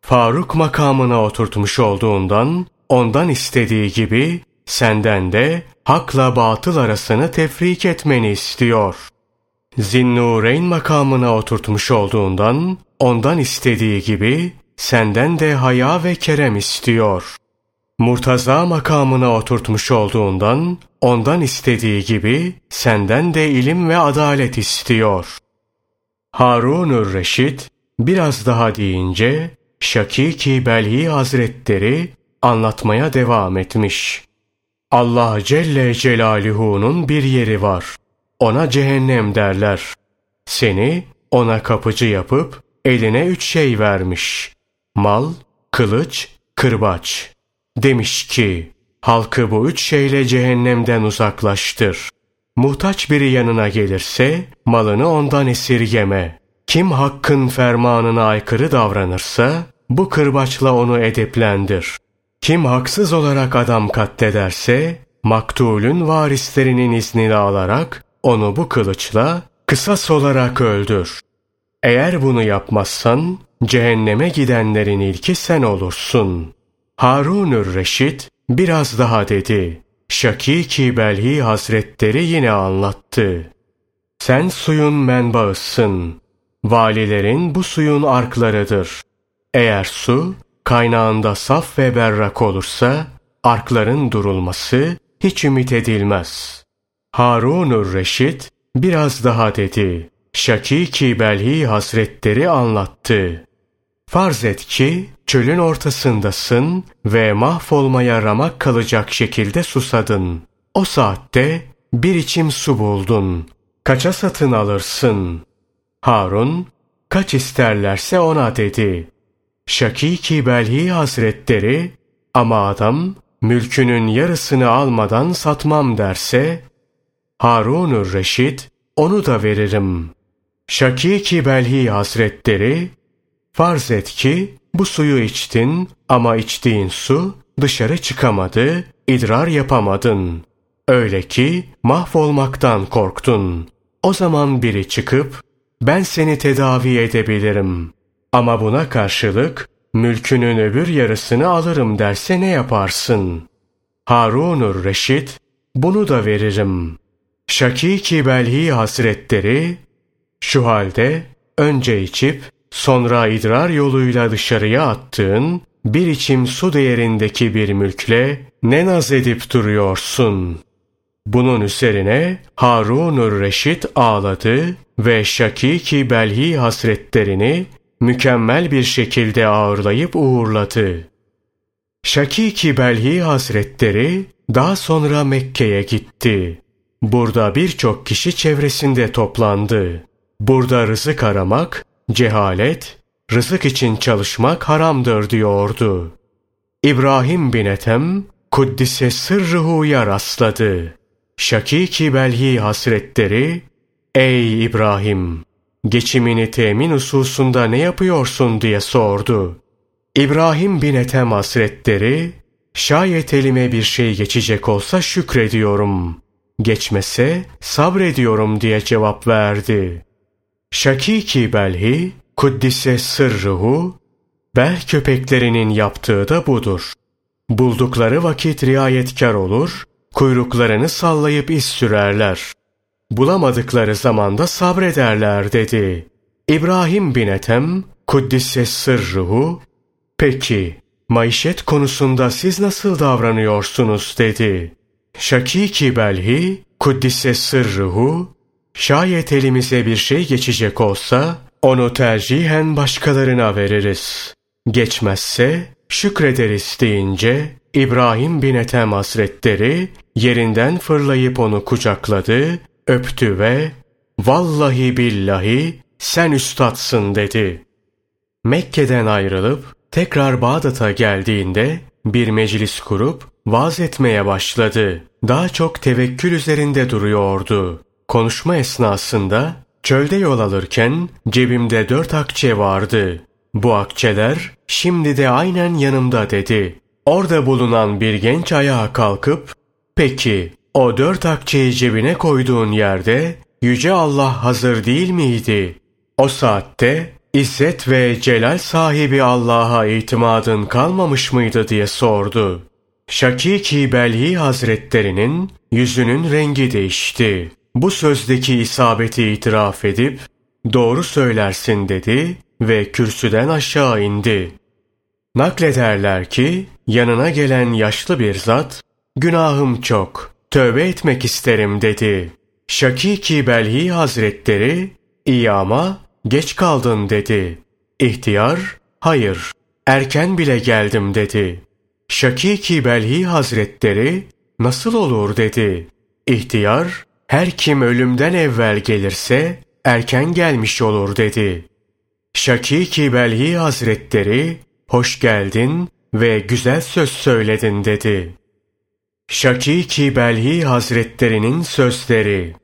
Faruk 0.00 0.54
makamına 0.54 1.22
oturtmuş 1.22 1.78
olduğundan 1.78 2.66
ondan 2.88 3.28
istediği 3.28 3.92
gibi 3.92 4.40
senden 4.66 5.32
de 5.32 5.62
hakla 5.84 6.36
batıl 6.36 6.76
arasını 6.76 7.30
tefrik 7.30 7.84
etmeni 7.84 8.30
istiyor. 8.30 9.08
Zinnureyn 9.78 10.64
makamına 10.64 11.36
oturtmuş 11.36 11.90
olduğundan 11.90 12.78
ondan 12.98 13.38
istediği 13.38 14.02
gibi 14.02 14.52
senden 14.76 15.38
de 15.38 15.54
haya 15.54 16.04
ve 16.04 16.14
kerem 16.14 16.56
istiyor. 16.56 17.36
Murtaza 17.98 18.66
makamına 18.66 19.34
oturtmuş 19.34 19.90
olduğundan 19.90 20.78
ondan 21.04 21.40
istediği 21.40 22.04
gibi 22.04 22.54
senden 22.68 23.34
de 23.34 23.50
ilim 23.50 23.88
ve 23.88 23.96
adalet 23.98 24.58
istiyor. 24.58 25.38
Harunur 26.32 27.14
Reşit 27.14 27.70
biraz 27.98 28.46
daha 28.46 28.74
deyince 28.74 29.50
Şakiki 29.80 30.66
Belhi 30.66 31.08
Hazretleri 31.08 32.08
anlatmaya 32.42 33.12
devam 33.12 33.56
etmiş. 33.56 34.24
Allah 34.90 35.38
Celle 35.44 35.94
Celaluhu'nun 35.94 37.08
bir 37.08 37.22
yeri 37.22 37.62
var. 37.62 37.96
Ona 38.38 38.70
cehennem 38.70 39.34
derler. 39.34 39.94
Seni 40.46 41.04
ona 41.30 41.62
kapıcı 41.62 42.06
yapıp 42.06 42.62
eline 42.84 43.26
üç 43.26 43.44
şey 43.44 43.78
vermiş. 43.78 44.52
Mal, 44.94 45.32
kılıç, 45.70 46.28
kırbaç. 46.54 47.32
Demiş 47.76 48.26
ki, 48.26 48.73
halkı 49.04 49.50
bu 49.50 49.68
üç 49.68 49.82
şeyle 49.82 50.24
cehennemden 50.24 51.02
uzaklaştır. 51.02 52.08
Muhtaç 52.56 53.10
biri 53.10 53.30
yanına 53.30 53.68
gelirse, 53.68 54.44
malını 54.66 55.10
ondan 55.10 55.46
esirgeme. 55.46 56.38
Kim 56.66 56.90
hakkın 56.90 57.48
fermanına 57.48 58.24
aykırı 58.24 58.72
davranırsa, 58.72 59.62
bu 59.90 60.08
kırbaçla 60.08 60.74
onu 60.74 60.98
edeplendir. 60.98 61.96
Kim 62.40 62.64
haksız 62.64 63.12
olarak 63.12 63.56
adam 63.56 63.88
katlederse, 63.88 64.98
maktulün 65.22 66.08
varislerinin 66.08 66.92
iznini 66.92 67.34
alarak, 67.34 68.04
onu 68.22 68.56
bu 68.56 68.68
kılıçla 68.68 69.42
kısas 69.66 70.10
olarak 70.10 70.60
öldür. 70.60 71.20
Eğer 71.82 72.22
bunu 72.22 72.42
yapmazsan, 72.42 73.38
cehenneme 73.64 74.28
gidenlerin 74.28 75.00
ilki 75.00 75.34
sen 75.34 75.62
olursun. 75.62 76.54
Harunür 76.96 77.74
Reşit 77.74 78.33
biraz 78.50 78.98
daha 78.98 79.28
dedi. 79.28 79.82
Şakiki 80.08 80.96
Belhi 80.96 81.42
Hazretleri 81.42 82.24
yine 82.24 82.50
anlattı. 82.50 83.50
Sen 84.18 84.48
suyun 84.48 84.94
menbaısın. 84.94 86.20
Valilerin 86.64 87.54
bu 87.54 87.62
suyun 87.62 88.02
arklarıdır. 88.02 89.00
Eğer 89.54 89.84
su 89.84 90.34
kaynağında 90.64 91.34
saf 91.34 91.78
ve 91.78 91.96
berrak 91.96 92.42
olursa 92.42 93.06
arkların 93.42 94.10
durulması 94.10 94.96
hiç 95.20 95.44
ümit 95.44 95.72
edilmez. 95.72 96.64
Harunur 97.12 97.94
Reşit 97.94 98.50
biraz 98.76 99.24
daha 99.24 99.56
dedi. 99.56 100.10
Şakiki 100.32 101.20
Belhi 101.20 101.66
Hazretleri 101.66 102.50
anlattı. 102.50 103.46
Farz 104.06 104.44
et 104.44 104.64
ki 104.64 105.10
çölün 105.26 105.58
ortasındasın 105.58 106.84
ve 107.06 107.32
mahvolmaya 107.32 108.22
ramak 108.22 108.60
kalacak 108.60 109.12
şekilde 109.12 109.62
susadın. 109.62 110.42
O 110.74 110.84
saatte 110.84 111.62
bir 111.92 112.14
içim 112.14 112.50
su 112.50 112.78
buldun. 112.78 113.48
Kaça 113.84 114.12
satın 114.12 114.52
alırsın? 114.52 115.40
Harun, 116.00 116.66
kaç 117.08 117.34
isterlerse 117.34 118.20
ona 118.20 118.56
dedi. 118.56 119.08
Şakiki 119.66 120.46
Belhi 120.46 120.90
Hazretleri, 120.90 121.92
ama 122.34 122.68
adam 122.68 123.14
mülkünün 123.42 124.06
yarısını 124.06 124.68
almadan 124.68 125.32
satmam 125.32 125.98
derse, 125.98 126.64
Harunur 127.38 128.12
Reşit, 128.12 128.70
onu 128.96 129.26
da 129.26 129.42
veririm. 129.42 130.10
Şakiki 130.66 131.44
Belhi 131.44 131.90
Hazretleri, 131.90 132.90
farz 133.54 133.90
et 133.90 134.08
ki 134.08 134.54
bu 134.74 134.84
suyu 134.84 135.22
içtin 135.22 135.88
ama 136.08 136.36
içtiğin 136.36 136.88
su 136.88 137.34
dışarı 137.60 137.98
çıkamadı, 137.98 138.84
idrar 139.06 139.46
yapamadın. 139.46 140.42
Öyle 140.88 141.22
ki 141.22 141.64
mahvolmaktan 141.82 142.86
korktun. 142.86 143.68
O 144.02 144.12
zaman 144.12 144.62
biri 144.62 144.88
çıkıp 144.88 145.40
ben 145.82 146.02
seni 146.02 146.38
tedavi 146.38 146.98
edebilirim. 146.98 147.92
Ama 148.32 148.60
buna 148.60 148.88
karşılık 148.88 149.68
mülkünün 149.94 150.58
öbür 150.58 150.88
yarısını 150.88 151.48
alırım 151.48 151.98
derse 151.98 152.40
ne 152.40 152.48
yaparsın? 152.48 153.48
Harunur 154.04 154.84
Reşit 154.84 155.40
bunu 155.74 156.08
da 156.08 156.24
veririm. 156.24 156.98
Şakiki 157.46 158.26
Belhi 158.26 158.72
Hazretleri 158.72 159.76
şu 160.40 160.66
halde 160.66 161.22
önce 161.58 162.02
içip 162.02 162.53
sonra 162.74 163.26
idrar 163.26 163.68
yoluyla 163.68 164.30
dışarıya 164.30 164.86
attığın 164.86 165.62
bir 165.84 166.06
içim 166.06 166.46
su 166.46 166.72
değerindeki 166.72 167.54
bir 167.54 167.72
mülkle 167.72 168.40
ne 168.62 168.86
naz 168.86 169.12
edip 169.12 169.50
duruyorsun? 169.52 170.58
Bunun 171.26 171.60
üzerine 171.60 172.38
Harunur 172.56 173.40
Reşit 173.40 173.86
ağladı 173.94 174.76
ve 174.98 175.24
Şakiki 175.24 176.10
Belhi 176.10 176.56
hasretlerini 176.56 177.66
mükemmel 178.00 178.70
bir 178.70 178.82
şekilde 178.82 179.46
ağırlayıp 179.46 180.16
uğurladı. 180.16 181.08
Şakiki 182.02 182.76
Belhi 182.76 183.20
hasretleri 183.20 184.24
daha 184.54 184.76
sonra 184.76 185.24
Mekke'ye 185.24 185.82
gitti. 185.82 186.62
Burada 187.02 187.54
birçok 187.54 188.06
kişi 188.06 188.36
çevresinde 188.36 189.12
toplandı. 189.12 190.04
Burada 190.40 190.86
rızık 190.86 191.22
aramak, 191.22 191.83
cehalet, 192.12 192.98
rızık 193.32 193.64
için 193.64 193.96
çalışmak 193.96 194.68
haramdır 194.68 195.30
diyordu. 195.30 196.12
İbrahim 196.82 197.52
bin 197.52 197.66
Ethem, 197.66 198.24
Kuddise 198.50 199.10
Sırrıhu'ya 199.10 200.06
rastladı. 200.06 200.98
Şakiki 201.36 202.14
Belhi 202.14 202.58
hasretleri, 202.58 203.62
''Ey 204.14 204.64
İbrahim, 204.64 205.44
geçimini 205.88 206.50
temin 206.50 206.90
hususunda 206.90 207.64
ne 207.64 207.78
yapıyorsun?'' 207.78 208.60
diye 208.60 208.80
sordu. 208.80 209.56
İbrahim 210.16 210.82
bin 210.82 210.94
Ethem 210.94 211.32
hasretleri, 211.32 212.32
''Şayet 212.74 213.34
elime 213.34 213.72
bir 213.72 213.82
şey 213.82 214.16
geçecek 214.16 214.68
olsa 214.68 215.02
şükrediyorum. 215.02 216.22
Geçmese 216.62 217.44
sabrediyorum.'' 217.60 218.60
diye 218.60 218.80
cevap 218.80 219.26
verdi. 219.26 220.04
Şakiki 220.74 221.52
Belhi, 221.52 222.12
Kuddise 222.36 222.98
Sırrıhu, 222.98 223.98
Bel 224.56 224.80
köpeklerinin 224.86 225.68
yaptığı 225.68 226.28
da 226.28 226.46
budur. 226.46 226.92
Buldukları 227.50 228.22
vakit 228.22 228.64
riayetkar 228.64 229.34
olur, 229.34 229.84
kuyruklarını 230.14 230.88
sallayıp 230.88 231.50
iz 231.50 231.64
sürerler. 231.64 232.52
Bulamadıkları 233.10 233.96
zamanda 233.96 234.46
sabrederler 234.46 235.52
dedi. 235.52 236.06
İbrahim 236.48 237.14
bin 237.14 237.28
Ethem, 237.28 237.84
Kuddise 238.06 238.66
Sırruhu, 238.66 239.62
peki 240.18 240.82
maişet 241.08 241.62
konusunda 241.62 242.30
siz 242.30 242.60
nasıl 242.60 242.98
davranıyorsunuz 242.98 244.14
dedi. 244.18 244.74
Şakiki 245.18 245.96
Belhi, 245.96 246.64
Kuddise 246.80 247.34
Sırruhu, 247.34 248.33
şayet 248.74 249.32
elimize 249.32 249.86
bir 249.86 249.96
şey 249.96 250.26
geçecek 250.26 250.80
olsa, 250.80 251.38
onu 251.62 251.92
tercihen 251.92 252.76
başkalarına 252.76 253.56
veririz. 253.56 254.34
Geçmezse 254.70 255.66
şükrederiz 255.88 256.76
deyince 256.80 257.50
İbrahim 257.74 258.42
bin 258.42 258.54
Ethem 258.54 258.92
Hazretleri 258.92 259.88
yerinden 260.16 260.78
fırlayıp 260.78 261.40
onu 261.40 261.64
kucakladı, 261.64 262.58
öptü 262.86 263.38
ve 263.38 263.70
''Vallahi 264.18 264.96
billahi 264.96 265.80
sen 265.98 266.32
üstadsın'' 266.32 267.14
dedi. 267.14 267.62
Mekke'den 268.44 269.06
ayrılıp 269.06 269.64
tekrar 269.90 270.42
Bağdat'a 270.42 270.90
geldiğinde 270.90 271.80
bir 272.06 272.28
meclis 272.28 272.80
kurup 272.80 273.24
vaaz 273.46 273.80
etmeye 273.80 274.26
başladı. 274.26 275.04
Daha 275.28 275.48
çok 275.48 275.82
tevekkül 275.82 276.32
üzerinde 276.32 276.90
duruyordu. 276.90 277.83
Konuşma 278.08 278.56
esnasında 278.56 279.56
çölde 279.82 280.16
yol 280.16 280.38
alırken 280.38 281.08
cebimde 281.28 281.88
dört 281.88 282.14
akçe 282.14 282.58
vardı. 282.58 283.22
Bu 283.54 283.74
akçeler 283.74 284.50
şimdi 284.66 285.16
de 285.16 285.28
aynen 285.28 285.74
yanımda 285.74 286.30
dedi. 286.30 286.80
Orada 287.06 287.46
bulunan 287.46 288.00
bir 288.00 288.14
genç 288.14 288.52
ayağa 288.52 288.92
kalkıp, 288.92 289.52
peki 289.96 290.52
o 290.74 290.96
dört 290.96 291.26
akçeyi 291.26 291.72
cebine 291.72 292.14
koyduğun 292.14 292.72
yerde 292.72 293.44
Yüce 293.62 293.92
Allah 293.92 294.44
hazır 294.44 294.84
değil 294.84 295.10
miydi? 295.10 295.78
O 296.18 296.28
saatte 296.28 297.12
İzzet 297.34 297.88
ve 297.88 298.20
celal 298.20 298.58
sahibi 298.58 299.22
Allah'a 299.22 299.86
itimadın 299.86 300.64
kalmamış 300.64 301.32
mıydı 301.32 301.68
diye 301.68 301.86
sordu. 301.86 302.62
Şakiki 303.08 303.92
Belhi 303.92 304.36
Hazretlerinin 304.36 305.50
yüzünün 305.72 306.32
rengi 306.32 306.72
değişti. 306.72 307.52
Bu 307.74 307.90
sözdeki 307.90 308.58
isabeti 308.58 309.30
itiraf 309.32 309.84
edip, 309.84 310.20
doğru 310.72 311.04
söylersin 311.04 311.88
dedi 311.88 312.36
ve 312.60 312.92
kürsüden 312.92 313.48
aşağı 313.48 314.02
indi. 314.02 314.52
Naklederler 315.34 316.30
ki 316.30 316.66
yanına 316.86 317.30
gelen 317.30 317.72
yaşlı 317.72 318.18
bir 318.18 318.34
zat 318.34 318.82
günahım 319.16 319.80
çok 319.80 320.34
tövbe 320.50 320.88
etmek 320.88 321.24
isterim 321.24 321.80
dedi. 321.80 322.32
Şakiki 322.66 323.46
Belhi 323.46 323.90
Hazretleri 323.90 324.90
iyi 325.26 325.50
ama 325.50 325.98
geç 326.28 326.56
kaldın 326.56 327.08
dedi. 327.08 327.58
İhtiyar 328.00 328.60
hayır 329.00 329.52
erken 329.86 330.38
bile 330.38 330.58
geldim 330.58 331.14
dedi. 331.14 331.60
Şakiki 332.08 332.84
Belhi 332.84 333.24
Hazretleri 333.26 334.24
nasıl 334.58 334.94
olur 334.94 335.36
dedi. 335.36 335.86
İhtiyar 336.26 337.04
her 337.34 337.50
kim 337.50 337.82
ölümden 337.82 338.32
evvel 338.34 338.78
gelirse 338.78 339.58
erken 339.84 340.34
gelmiş 340.34 340.82
olur 340.82 341.16
dedi. 341.16 341.64
Şakiki 342.34 343.12
Belhi 343.12 343.56
Hazretleri, 343.56 344.58
hoş 344.88 345.20
geldin 345.20 345.88
ve 346.14 346.38
güzel 346.38 346.80
söz 346.80 347.10
söyledin 347.10 347.84
dedi. 347.84 348.34
Şakiki 349.28 350.16
Belhi 350.16 350.64
Hazretlerinin 350.64 351.62
sözleri 351.62 352.54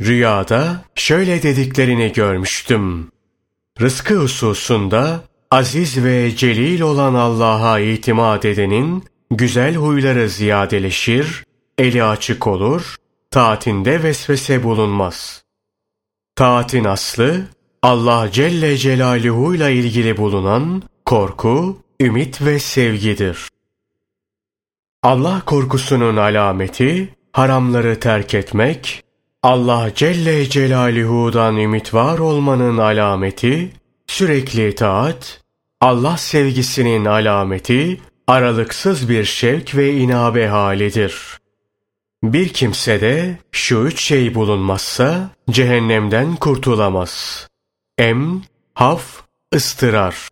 Rüyada 0.00 0.84
şöyle 0.94 1.42
dediklerini 1.42 2.12
görmüştüm. 2.12 3.10
Rızkı 3.80 4.16
hususunda 4.16 5.24
aziz 5.50 6.04
ve 6.04 6.36
celil 6.36 6.80
olan 6.80 7.14
Allah'a 7.14 7.80
itimat 7.80 8.44
edenin 8.44 9.04
güzel 9.30 9.74
huyları 9.74 10.28
ziyadeleşir, 10.28 11.44
eli 11.78 12.04
açık 12.04 12.46
olur, 12.46 12.96
taatinde 13.30 14.02
vesvese 14.02 14.62
bulunmaz. 14.62 15.44
Taatin 16.36 16.84
aslı 16.84 17.46
Allah 17.82 18.30
Celle 18.32 18.76
Celaluhu 18.76 19.54
ile 19.54 19.74
ilgili 19.74 20.16
bulunan 20.16 20.82
korku, 21.04 21.78
ümit 22.00 22.42
ve 22.42 22.58
sevgidir. 22.58 23.48
Allah 25.02 25.42
korkusunun 25.46 26.16
alameti 26.16 27.14
haramları 27.32 28.00
terk 28.00 28.34
etmek, 28.34 29.04
Allah 29.42 29.90
Celle 29.94 30.48
Celaluhu'dan 30.48 31.56
ümit 31.56 31.94
var 31.94 32.18
olmanın 32.18 32.78
alameti 32.78 33.72
sürekli 34.06 34.74
taat, 34.74 35.40
Allah 35.80 36.16
sevgisinin 36.16 37.04
alameti 37.04 38.00
aralıksız 38.26 39.08
bir 39.08 39.24
şevk 39.24 39.76
ve 39.76 39.92
inabe 39.92 40.46
halidir. 40.46 41.38
Bir 42.22 42.48
kimse 42.48 43.00
de 43.00 43.38
şu 43.52 43.76
üç 43.76 44.00
şey 44.00 44.34
bulunmazsa 44.34 45.30
cehennemden 45.50 46.36
kurtulamaz. 46.36 47.46
Em, 47.98 48.42
haf, 48.74 49.22
ıstırar. 49.54 50.28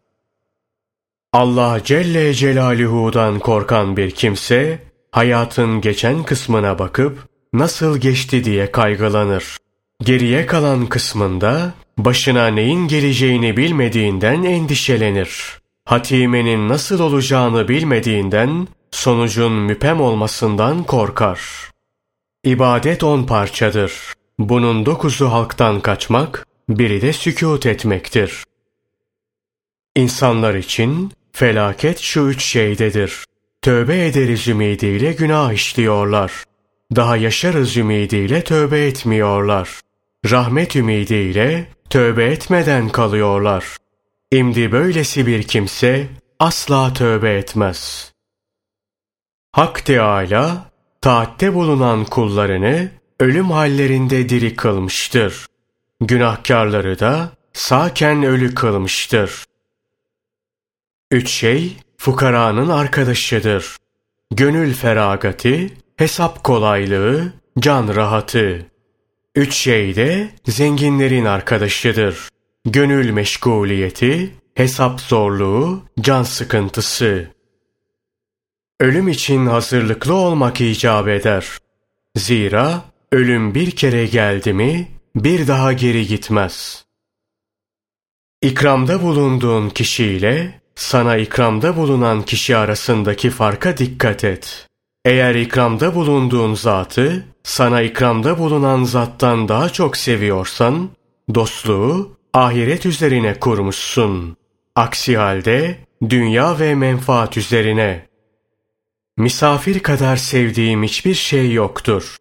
Allah 1.33 1.81
Celle 1.85 2.35
Celaluhu'dan 2.35 3.39
korkan 3.39 3.97
bir 3.97 4.11
kimse, 4.11 4.79
hayatın 5.13 5.81
geçen 5.81 6.23
kısmına 6.23 6.79
bakıp 6.79 7.29
nasıl 7.53 7.99
geçti 7.99 8.45
diye 8.45 8.73
kaygılanır. 8.73 9.57
Geriye 10.03 10.47
kalan 10.47 10.87
kısmında 10.87 11.75
başına 11.99 12.47
neyin 12.47 12.89
geleceğini 12.89 13.57
bilmediğinden 13.57 14.43
endişelenir. 14.43 15.59
Hatimenin 15.85 16.69
nasıl 16.69 17.01
olacağını 17.01 17.69
bilmediğinden 17.69 18.69
sonucun 18.91 19.53
müpem 19.53 20.01
olmasından 20.01 20.83
korkar. 20.83 21.41
İbadet 22.45 23.05
on 23.05 23.25
parçadır. 23.25 23.93
Bunun 24.39 24.87
dokuzu 24.87 25.27
halktan 25.27 25.81
kaçmak, 25.81 26.47
biri 26.69 27.03
de 27.03 27.13
sükût 27.13 27.67
etmektir. 27.67 28.45
İnsanlar 29.97 30.55
için 30.55 31.13
felaket 31.33 31.99
şu 31.99 32.21
üç 32.21 32.45
şeydedir. 32.45 33.25
Tövbe 33.63 34.07
ederiz 34.07 34.49
ümidiyle 34.49 35.13
günah 35.13 35.53
işliyorlar. 35.53 36.45
Daha 36.97 37.17
yaşarız 37.17 37.77
ümidiyle 37.77 38.45
tövbe 38.45 38.87
etmiyorlar. 38.87 39.81
Rahmet 40.31 40.77
ümidiyle 40.77 41.67
tövbe 41.91 42.25
etmeden 42.25 42.89
kalıyorlar. 42.89 43.77
İmdi 44.33 44.73
böylesi 44.73 45.27
bir 45.27 45.43
kimse 45.43 46.09
asla 46.39 46.93
tövbe 46.93 47.35
etmez. 47.35 48.13
Hak 49.53 49.87
Teâlâ, 49.87 50.74
taatte 51.05 51.55
bulunan 51.55 52.05
kullarını 52.05 52.89
ölüm 53.21 53.51
hallerinde 53.51 54.29
diri 54.29 54.57
kılmıştır. 54.57 55.47
Günahkarları 56.01 56.99
da 56.99 57.31
sağken 57.53 58.23
ölü 58.23 58.55
kılmıştır. 58.55 59.45
Üç 61.11 61.31
şey 61.31 61.77
fukaranın 61.99 62.69
arkadaşıdır. 62.69 63.77
Gönül 64.31 64.75
feragati, 64.75 65.75
hesap 65.97 66.45
kolaylığı, 66.45 67.33
can 67.59 67.95
rahatı. 67.95 68.67
Üç 69.35 69.55
şey 69.55 69.97
de 69.97 70.29
zenginlerin 70.47 71.25
arkadaşıdır. 71.25 72.29
Gönül 72.65 73.11
meşguliyeti, 73.11 74.35
hesap 74.55 75.01
zorluğu, 75.01 75.83
can 76.01 76.23
sıkıntısı. 76.23 77.34
Ölüm 78.85 79.09
için 79.09 79.47
hazırlıklı 79.47 80.15
olmak 80.15 80.61
icap 80.61 81.09
eder. 81.09 81.47
Zira 82.17 82.83
ölüm 83.13 83.55
bir 83.55 83.71
kere 83.71 84.07
geldi 84.07 84.53
mi 84.53 84.89
bir 85.17 85.49
daha 85.49 85.73
geri 85.73 86.07
gitmez. 86.07 86.85
İkramda 88.43 89.03
bulunduğun 89.03 89.69
kişiyle 89.69 90.61
sana 90.75 91.17
ikramda 91.17 91.77
bulunan 91.77 92.23
kişi 92.23 92.57
arasındaki 92.57 93.31
farka 93.31 93.77
dikkat 93.77 94.25
et. 94.25 94.69
Eğer 95.05 95.35
ikramda 95.35 95.95
bulunduğun 95.95 96.55
zatı, 96.55 97.25
sana 97.43 97.83
ikramda 97.83 98.39
bulunan 98.39 98.85
zattan 98.85 99.49
daha 99.49 99.69
çok 99.69 99.97
seviyorsan, 99.97 100.91
dostluğu 101.35 102.17
ahiret 102.33 102.87
üzerine 102.87 103.41
kurmuşsun. 103.41 104.37
Aksi 104.77 105.17
halde 105.17 105.79
dünya 106.09 106.59
ve 106.59 106.75
menfaat 106.75 107.37
üzerine. 107.37 108.14
Misafir 109.17 109.81
kadar 109.81 110.17
sevdiğim 110.17 110.83
hiçbir 110.83 111.15
şey 111.15 111.53
yoktur. 111.53 112.17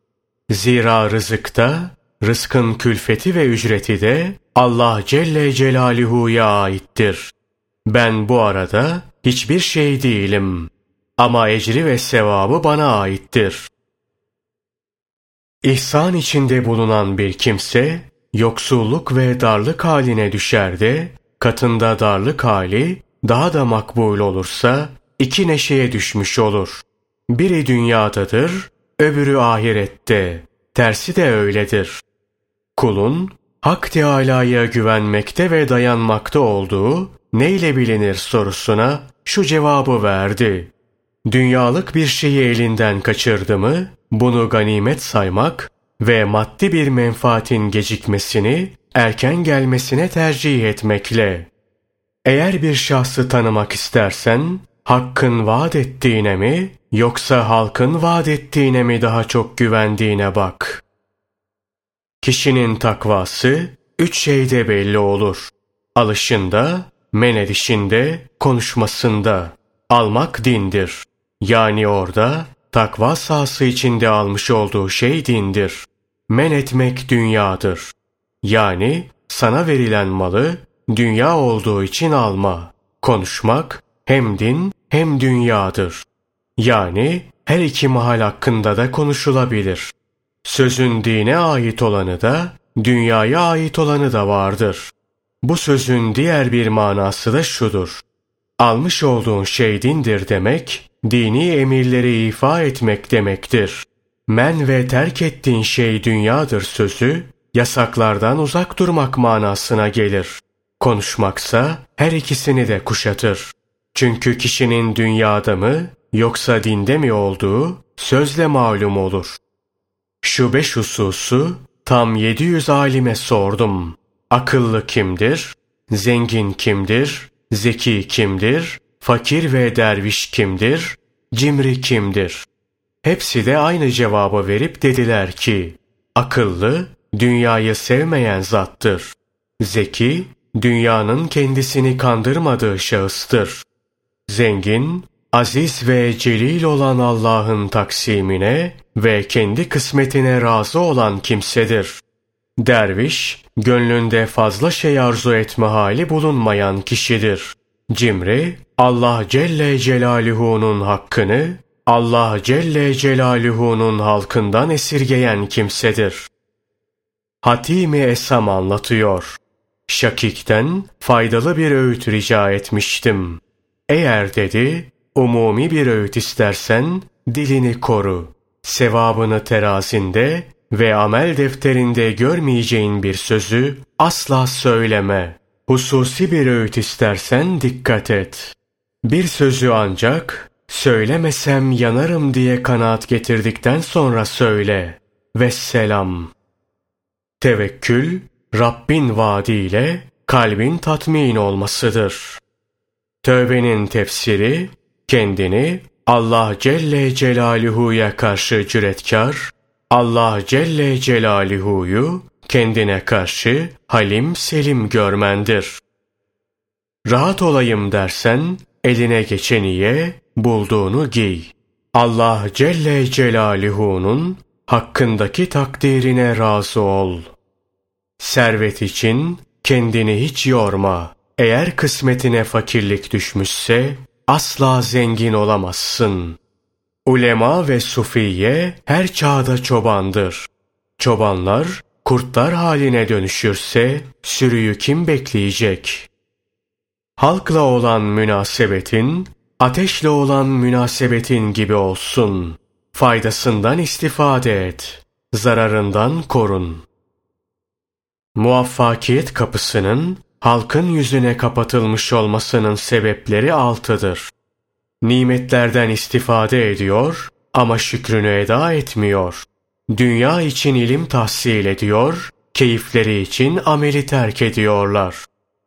Zira 0.49 1.12
rızıkta, 1.12 1.91
rızkın 2.23 2.73
külfeti 2.73 3.36
ve 3.36 3.45
ücreti 3.45 4.01
de 4.01 4.34
Allah 4.56 5.03
Celle 5.06 5.51
Celaluhu'ya 5.51 6.45
aittir. 6.45 7.32
Ben 7.88 8.29
bu 8.29 8.41
arada 8.41 9.01
hiçbir 9.25 9.60
şey 9.60 10.03
değilim. 10.03 10.69
Ama 11.17 11.49
ecri 11.49 11.86
ve 11.86 11.97
sevabı 11.97 12.63
bana 12.63 12.99
aittir. 12.99 13.67
İhsan 15.63 16.15
içinde 16.15 16.65
bulunan 16.65 17.17
bir 17.17 17.34
kimse, 17.34 18.01
yoksulluk 18.34 19.15
ve 19.15 19.39
darlık 19.39 19.86
haline 19.86 20.32
düşer 20.32 20.79
de, 20.79 21.12
katında 21.39 21.99
darlık 21.99 22.43
hali 22.43 23.01
daha 23.27 23.53
da 23.53 23.65
makbul 23.65 24.19
olursa, 24.19 24.89
iki 25.19 25.47
neşeye 25.47 25.91
düşmüş 25.91 26.39
olur. 26.39 26.83
Biri 27.30 27.66
dünyadadır, 27.66 28.70
öbürü 29.00 29.38
ahirette. 29.38 30.44
Tersi 30.74 31.16
de 31.16 31.32
öyledir. 31.32 32.00
Kulun, 32.78 33.30
Hak 33.62 33.92
Teâlâ'ya 33.92 34.66
güvenmekte 34.66 35.52
ve 35.52 35.70
dayanmakta 35.70 36.40
olduğu 36.40 37.12
neyle 37.34 37.78
bilinir 37.78 38.16
sorusuna 38.16 39.04
şu 39.26 39.44
cevabı 39.44 40.04
verdi. 40.04 40.72
Dünyalık 41.32 41.96
bir 41.96 42.06
şeyi 42.06 42.42
elinden 42.42 43.02
kaçırdı 43.02 43.58
mı, 43.58 43.88
bunu 44.12 44.50
ganimet 44.50 45.02
saymak 45.02 45.72
ve 46.02 46.24
maddi 46.24 46.72
bir 46.72 46.88
menfaatin 46.88 47.72
gecikmesini 47.72 48.74
erken 48.96 49.36
gelmesine 49.36 50.10
tercih 50.10 50.64
etmekle. 50.64 51.48
Eğer 52.26 52.62
bir 52.62 52.76
şahsı 52.76 53.30
tanımak 53.30 53.74
istersen, 53.74 54.60
hakkın 54.84 55.48
vaat 55.48 55.76
ettiğine 55.76 56.36
mi, 56.36 56.72
yoksa 56.91 57.50
halkın 57.50 58.02
vaat 58.02 58.28
ettiğine 58.28 58.84
mi 58.84 59.02
daha 59.02 59.24
çok 59.24 59.58
güvendiğine 59.58 60.36
bak. 60.36 60.84
Kişinin 62.22 62.76
takvası, 62.76 63.69
üç 64.00 64.17
şeyde 64.17 64.67
belli 64.67 64.98
olur. 64.98 65.50
Alışında, 65.96 66.86
men 67.13 67.36
edişinde, 67.36 68.28
konuşmasında. 68.39 69.52
Almak 69.89 70.43
dindir. 70.43 71.04
Yani 71.41 71.88
orada 71.88 72.46
takva 72.72 73.15
sahası 73.15 73.65
içinde 73.65 74.10
almış 74.10 74.52
olduğu 74.52 74.89
şey 74.89 75.26
dindir. 75.26 75.86
Men 76.30 76.52
etmek 76.52 77.10
dünyadır. 77.10 77.91
Yani 78.43 79.10
sana 79.28 79.67
verilen 79.67 80.08
malı 80.08 80.58
dünya 80.96 81.38
olduğu 81.38 81.84
için 81.84 82.12
alma. 82.12 82.74
Konuşmak 83.02 83.84
hem 84.06 84.39
din 84.39 84.73
hem 84.93 85.19
dünyadır. 85.19 86.03
Yani 86.58 87.21
her 87.45 87.60
iki 87.60 87.88
mahal 87.88 88.19
hakkında 88.19 88.77
da 88.77 88.91
konuşulabilir. 88.91 89.91
Sözün 90.43 91.03
dine 91.03 91.38
ait 91.38 91.82
olanı 91.82 92.21
da, 92.21 92.53
dünyaya 92.84 93.41
ait 93.41 93.79
olanı 93.79 94.13
da 94.13 94.27
vardır. 94.27 94.89
Bu 95.43 95.58
sözün 95.58 96.15
diğer 96.15 96.51
bir 96.51 96.67
manası 96.67 97.34
da 97.34 97.43
şudur. 97.43 97.99
Almış 98.60 99.03
olduğun 99.03 99.43
şey 99.43 99.82
dindir 99.82 100.27
demek, 100.27 100.89
dini 101.10 101.49
emirleri 101.49 102.27
ifa 102.27 102.62
etmek 102.62 103.12
demektir. 103.12 103.84
Men 104.27 104.67
ve 104.67 104.88
terk 104.88 105.21
ettiğin 105.21 105.63
şey 105.63 106.03
dünyadır 106.03 106.62
sözü, 106.62 107.23
yasaklardan 107.53 108.39
uzak 108.39 108.79
durmak 108.79 109.17
manasına 109.17 109.89
gelir. 109.89 110.27
Konuşmaksa 110.79 111.77
her 111.95 112.12
ikisini 112.12 112.67
de 112.67 112.79
kuşatır. 112.79 113.53
Çünkü 113.95 114.38
kişinin 114.38 114.95
dünyada 114.95 115.56
mı 115.56 115.88
yoksa 116.13 116.63
dinde 116.63 116.97
mi 116.97 117.13
olduğu 117.13 117.84
sözle 117.97 118.47
malum 118.47 118.97
olur. 118.97 119.36
Şu 120.21 120.53
beş 120.53 120.75
hususu 120.75 121.58
tam 121.86 122.15
700 122.15 122.69
alime 122.69 123.15
sordum. 123.15 123.97
Akıllı 124.29 124.86
kimdir? 124.88 125.53
Zengin 125.91 126.51
kimdir? 126.51 127.29
Zeki 127.51 128.08
kimdir? 128.08 128.79
Fakir 128.99 129.53
ve 129.53 129.75
derviş 129.75 130.29
kimdir? 130.29 130.97
Cimri 131.34 131.82
kimdir? 131.82 132.43
Hepsi 133.01 133.45
de 133.45 133.58
aynı 133.58 133.91
cevabı 133.91 134.47
verip 134.47 134.82
dediler 134.82 135.32
ki, 135.32 135.75
akıllı, 136.15 136.88
dünyayı 137.19 137.75
sevmeyen 137.75 138.41
zattır. 138.41 139.13
Zeki, 139.62 140.27
dünyanın 140.62 141.27
kendisini 141.27 141.97
kandırmadığı 141.97 142.79
şahıstır. 142.79 143.63
Zengin, 144.34 145.06
aziz 145.32 145.88
ve 145.88 146.17
celil 146.17 146.63
olan 146.63 147.00
Allah'ın 147.00 147.67
taksimine 147.67 148.74
ve 148.98 149.28
kendi 149.28 149.69
kısmetine 149.69 150.41
razı 150.41 150.80
olan 150.80 151.19
kimsedir. 151.19 152.00
Derviş, 152.60 153.43
gönlünde 153.58 154.26
fazla 154.26 154.72
şey 154.72 155.00
arzu 155.00 155.34
etme 155.36 155.65
hali 155.65 156.10
bulunmayan 156.10 156.82
kişidir. 156.82 157.54
Cimri, 157.91 158.58
Allah 158.78 159.24
Celle 159.30 159.80
Celaluhu'nun 159.80 160.82
hakkını, 160.82 161.58
Allah 161.86 162.38
Celle 162.43 162.93
Celaluhu'nun 162.93 164.00
halkından 164.00 164.69
esirgeyen 164.69 165.48
kimsedir. 165.48 166.28
Hatimi 167.41 168.00
Esam 168.00 168.50
anlatıyor. 168.50 169.36
Şakik'ten 169.88 170.84
faydalı 171.00 171.58
bir 171.58 171.72
öğüt 171.72 172.08
rica 172.08 172.52
etmiştim. 172.52 173.39
Eğer 173.89 174.36
dedi, 174.36 174.91
umumi 175.15 175.72
bir 175.72 175.88
öğüt 175.88 176.17
istersen 176.17 177.02
dilini 177.36 177.80
koru. 177.80 178.34
Sevabını 178.63 179.43
terazinde 179.43 180.43
ve 180.72 180.96
amel 180.96 181.38
defterinde 181.38 182.12
görmeyeceğin 182.12 183.04
bir 183.04 183.13
sözü 183.13 183.78
asla 184.00 184.48
söyleme. 184.48 185.38
Hususi 185.67 186.32
bir 186.32 186.48
öğüt 186.48 186.78
istersen 186.78 187.62
dikkat 187.62 188.12
et. 188.12 188.54
Bir 189.04 189.24
sözü 189.24 189.69
ancak 189.69 190.52
söylemesem 190.67 191.72
yanarım 191.72 192.34
diye 192.34 192.63
kanaat 192.63 193.08
getirdikten 193.08 193.80
sonra 193.80 194.26
söyle. 194.26 195.00
Vesselam. 195.36 196.32
Tevekkül, 197.39 198.19
Rabbin 198.56 199.17
vaadiyle 199.17 200.04
kalbin 200.28 200.78
tatmin 200.78 201.36
olmasıdır. 201.36 202.42
Tövbenin 203.24 203.88
tefsiri, 203.88 204.70
kendini 205.08 205.80
Allah 206.08 206.56
Celle 206.60 207.16
Celaluhu'ya 207.16 208.16
karşı 208.16 208.68
cüretkar, 208.68 209.50
Allah 209.90 210.42
Celle 210.46 211.00
Celaluhu'yu 211.00 212.24
kendine 212.48 213.06
karşı 213.06 213.70
halim 213.88 214.36
selim 214.36 214.90
görmendir. 214.90 215.80
Rahat 217.12 217.42
olayım 217.42 217.92
dersen, 217.92 218.58
eline 218.84 219.24
geçeni 219.24 219.76
ye, 219.76 220.14
bulduğunu 220.38 221.10
giy. 221.10 221.42
Allah 221.94 222.46
Celle 222.54 223.06
Celaluhu'nun 223.06 224.38
hakkındaki 224.66 225.50
takdirine 225.50 226.38
razı 226.38 226.82
ol. 226.82 227.22
Servet 228.18 228.82
için 228.82 229.40
kendini 229.64 230.22
hiç 230.22 230.48
yorma. 230.48 231.16
Eğer 231.38 231.76
kısmetine 231.76 232.43
fakirlik 232.43 233.13
düşmüşse 233.13 233.96
asla 234.28 234.82
zengin 234.82 235.34
olamazsın. 235.34 236.39
Ulema 237.06 237.67
ve 237.67 237.80
sufiye 237.80 238.76
her 238.86 239.13
çağda 239.13 239.63
çobandır. 239.63 240.46
Çobanlar 240.98 241.82
kurtlar 242.06 242.54
haline 242.54 243.10
dönüşürse 243.10 244.02
sürüyü 244.24 244.78
kim 244.78 245.08
bekleyecek? 245.08 246.10
Halkla 247.15 247.62
olan 247.62 248.02
münasebetin, 248.02 249.28
ateşle 249.60 250.10
olan 250.10 250.48
münasebetin 250.48 251.54
gibi 251.54 251.74
olsun. 251.74 252.58
Faydasından 252.91 253.78
istifade 253.80 254.67
et, 254.67 255.06
zararından 255.34 256.22
korun. 256.22 256.84
Muvaffakiyet 258.36 259.34
kapısının 259.34 260.17
halkın 260.43 260.88
yüzüne 260.89 261.38
kapatılmış 261.38 262.13
olmasının 262.13 262.75
sebepleri 262.75 263.53
altıdır. 263.53 264.29
Nimetlerden 265.01 265.89
istifade 265.89 266.71
ediyor 266.71 267.29
ama 267.53 267.77
şükrünü 267.77 268.39
eda 268.39 268.73
etmiyor. 268.73 269.43
Dünya 269.97 270.41
için 270.41 270.75
ilim 270.75 271.06
tahsil 271.06 271.65
ediyor, 271.65 272.29
keyifleri 272.53 273.21
için 273.21 273.60
ameli 273.65 274.06
terk 274.06 274.41
ediyorlar. 274.41 275.15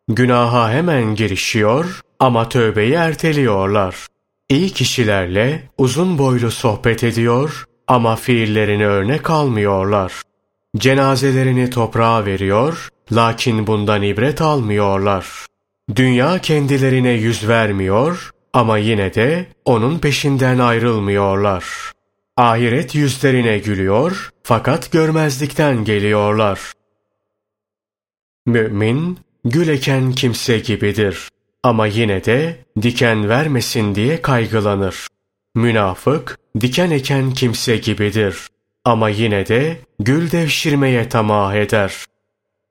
Günaha 0.08 0.70
hemen 0.70 1.14
girişiyor, 1.14 2.00
ama 2.18 2.48
tövbeyi 2.48 2.92
erteliyorlar. 2.92 4.06
İyi 4.48 4.70
kişilerle 4.70 5.62
uzun 5.78 6.18
boylu 6.18 6.50
sohbet 6.50 7.04
ediyor 7.04 7.64
ama 7.86 8.16
fiillerini 8.16 8.86
örnek 8.86 9.30
almıyorlar. 9.30 10.12
Cenazelerini 10.76 11.70
toprağa 11.70 12.26
veriyor, 12.26 12.88
lakin 13.12 13.66
bundan 13.66 14.02
ibret 14.02 14.40
almıyorlar. 14.40 15.26
Dünya 15.96 16.38
kendilerine 16.38 17.10
yüz 17.10 17.48
vermiyor 17.48 18.30
ama 18.52 18.78
yine 18.78 19.14
de 19.14 19.46
onun 19.64 19.98
peşinden 19.98 20.58
ayrılmıyorlar. 20.58 21.64
Ahiret 22.36 22.94
yüzlerine 22.94 23.58
gülüyor 23.58 24.30
fakat 24.42 24.92
görmezlikten 24.92 25.84
geliyorlar. 25.84 26.60
Mümin, 28.46 29.18
gül 29.44 29.68
eken 29.68 30.12
kimse 30.12 30.58
gibidir. 30.58 31.28
Ama 31.62 31.86
yine 31.86 32.24
de 32.24 32.56
diken 32.82 33.28
vermesin 33.28 33.94
diye 33.94 34.22
kaygılanır. 34.22 35.06
Münafık, 35.54 36.38
diken 36.60 36.90
eken 36.90 37.30
kimse 37.30 37.76
gibidir. 37.76 38.36
Ama 38.86 39.08
yine 39.08 39.46
de 39.46 39.80
gül 39.98 40.30
devşirmeye 40.30 41.08
tamah 41.08 41.54
eder. 41.54 42.04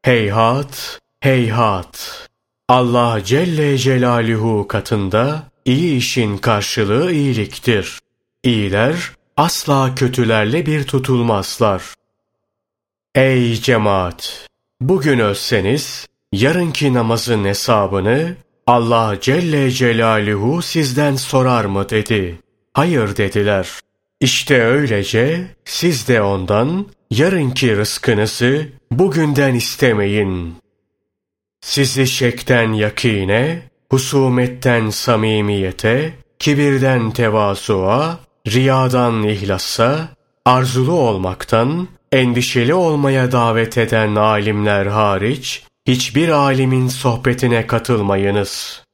Heyhat, 0.01 0.99
heyhat. 1.19 2.27
Allah 2.69 3.23
Celle 3.23 3.77
Celaluhu 3.77 4.67
katında 4.67 5.43
iyi 5.65 5.97
işin 5.97 6.37
karşılığı 6.37 7.11
iyiliktir. 7.11 7.99
İyiler 8.43 9.11
asla 9.37 9.95
kötülerle 9.95 10.65
bir 10.65 10.83
tutulmazlar. 10.83 11.83
Ey 13.15 13.53
cemaat! 13.53 14.47
Bugün 14.81 15.19
ölseniz, 15.19 16.07
yarınki 16.31 16.93
namazın 16.93 17.45
hesabını 17.45 18.35
Allah 18.67 19.17
Celle 19.21 19.71
Celaluhu 19.71 20.61
sizden 20.61 21.15
sorar 21.15 21.65
mı 21.65 21.89
dedi. 21.89 22.39
Hayır 22.73 23.17
dediler. 23.17 23.67
İşte 24.25 24.63
öylece 24.63 25.47
siz 25.65 26.07
de 26.07 26.21
ondan 26.21 26.85
yarınki 27.11 27.77
rızkınızı 27.77 28.67
bugünden 28.91 29.55
istemeyin. 29.55 30.55
Sizi 31.61 32.07
şekten 32.07 32.73
yakine, 32.73 33.61
husumetten 33.91 34.89
samimiyete, 34.89 36.13
kibirden 36.39 37.11
tevazuğa, 37.11 38.19
riyadan 38.47 39.23
ihlasa, 39.23 40.09
arzulu 40.45 40.93
olmaktan, 40.93 41.87
endişeli 42.11 42.73
olmaya 42.73 43.31
davet 43.31 43.77
eden 43.77 44.15
alimler 44.15 44.85
hariç, 44.85 45.63
hiçbir 45.87 46.29
alimin 46.29 46.87
sohbetine 46.87 47.67
katılmayınız.'' 47.67 48.84